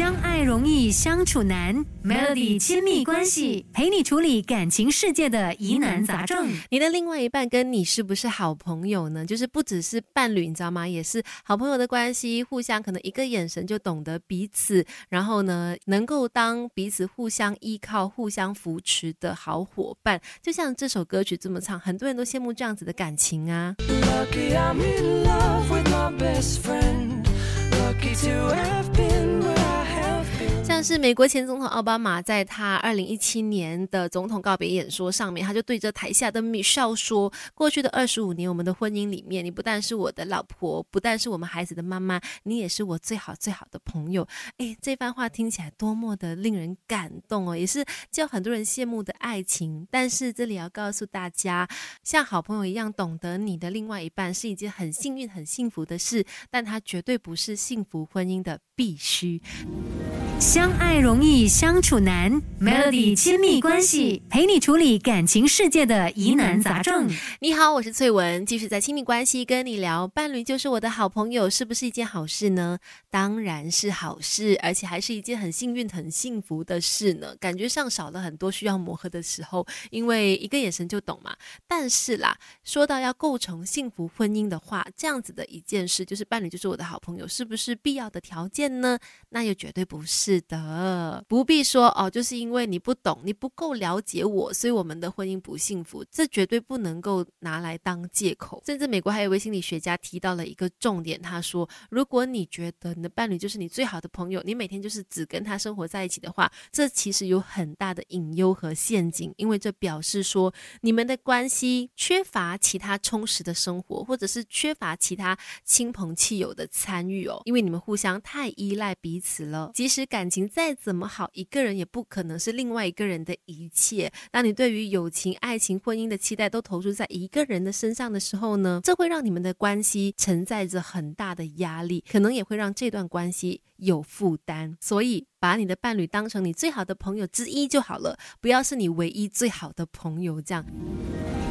[0.00, 6.48] 相爱容易相处难，Melody 亲密关系陪你处理感情世界的疑难杂症。
[6.70, 9.26] 你的另外一半跟你是不是好朋友呢？
[9.26, 10.88] 就是不只是伴侣，你知道吗？
[10.88, 20.18] 也是好朋友的关系，互相可能一个眼神就懂得彼此，然后呢，能够当彼此互相依靠、互相扶持的好伙伴。
[20.40, 23.74] 就像这首歌曲这么唱，很多人都羡慕这样子的感情啊。
[23.80, 27.26] Lucky I'm in love with my best friend.
[27.72, 28.79] Lucky to.
[30.80, 44.26] 像是美国前总统奥巴马在他二零一七年的总统告别演说上面，他就对着台下的米少说：“过去的二十五年，我们的婚姻里面，你不但是我的老婆，不但是我们孩子的妈妈，你也是我最好最好的朋友。”
[44.56, 49.86] 哎，这番话听起来多么的令人感动哦，也是叫很多人羡慕的爱情。
[49.90, 51.68] 但是这里要告诉大家，
[52.02, 59.42] 像好朋友一样懂得你的另外一半是一件很幸运、很幸福的事，但它绝对不是幸福婚姻的必须。
[60.40, 67.10] 相爱容易相处难，Melody 亲密关系陪你处理感情世界的疑难杂症。
[67.40, 72.78] 你好，我是翠文，继续在亲密关系跟你聊，伴侣就是我的好朋友，是不是一件好事呢？
[73.10, 77.36] 当然是好事，而且还是一件很幸运、很幸福的事呢。
[77.38, 81.36] 感觉上少了很多需要磨合的时候，因为一个眼神就懂嘛。
[81.68, 88.98] 但是啦，说到要构成幸福婚姻的话，这样子的一件事，就是伴侣就是我的好朋友，是不是必要的条件呢？
[89.28, 90.29] 那又绝对不是。
[90.30, 98.62] 是的，不必说哦，就是因为你不懂，你不够了解我，所以我们的婚姻不幸福，这绝对不能够拿来当借口。
[98.64, 120.19] 甚至美国还有一位心理学家提到了一个重点，他说，如果你觉得你的伴侣就是你最好的朋友，你每天就是只跟他生活在一起的话，这其实有很大的隐忧和陷阱，因为这表示说你们的关系缺乏其他充实的生活，或者是缺乏其他亲朋戚友的参与哦，因为你们互相太依赖彼此了，即使感。
[120.20, 124.12] 感情再怎么好，一个人也不可能是另外一个人的一切。
[124.30, 134.76] 当你对于友情、爱情、婚姻的期待都投注在一个人的身上的时候呢，这会让你们的关系承载着很大的压力，可能也会让这段关系有负担。
[134.78, 140.62] 所以，把你的伴侣当成你最好的朋友之一就好了，不要是你唯一最好的朋友这样。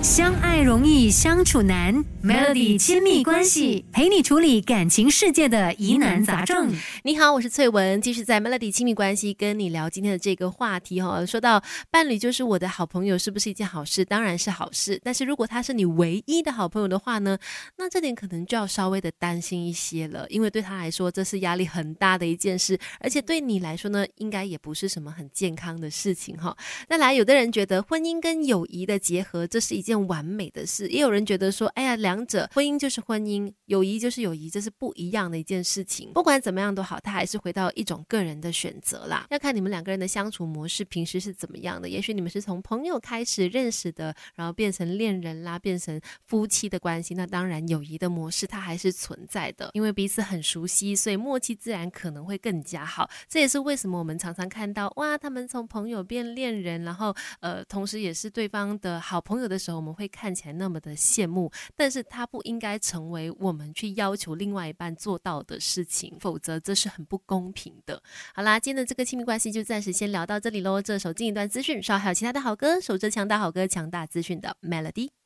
[0.02, 1.94] 相爱容易相处难
[2.24, 6.74] ，Melody 亲密关系陪你处理感情世界的疑难杂症。
[7.04, 11.26] 你好，我是翠文，继续在 Melody 亲密关系跟你聊今天的这个话题哈。
[11.26, 11.62] 说到
[11.92, 14.06] 伴侣就是我的好朋友，是不是一件好事？
[14.06, 14.98] 当然是好事。
[15.04, 17.38] 但是如果他是你唯一的好朋友的话呢，
[17.78, 26.56] 那这点可能就要稍微的担心一些了，因为对他来说这是压力很大的一件事，而且对你来说呢，应该也不是什么很健康的事情哈。
[26.88, 29.89] 那来，有的人觉得婚姻跟友谊的结合，这是一件。
[29.90, 36.12] 件完美的事，也有人觉得说，哎呀，两者婚姻就是婚姻，友谊就是友谊，这是不一样的一件事情。
[36.14, 41.90] 不管怎么样都好，他还是回到一种个人的选择啦，要看你们两个人的相处模式，平时是怎么样的。
[41.90, 53.10] 也许你们是从朋友开始认识的，然后变成恋人啦，变成夫妻的关系，那当然友谊的模式它还是存在的，因为彼此很熟悉，所以默契自然可能会更加好。
[53.28, 59.79] 这也是为什么我们常常看到，哇，他们从朋友变恋人，然后呃，同时也是对方的好朋友的时候。
[59.80, 68.04] 我们会看起来那么的羡慕，但是它不应该成为我们去要求另外一半做到的事情，否则这是很不公平的。
[68.34, 70.82] 好啦，今天的这个亲密关系就暂时先聊到这里喽。
[70.82, 75.19] 这首近一段资讯，稍后还有其他的好歌，守着强大好歌，强大资讯的 Melody。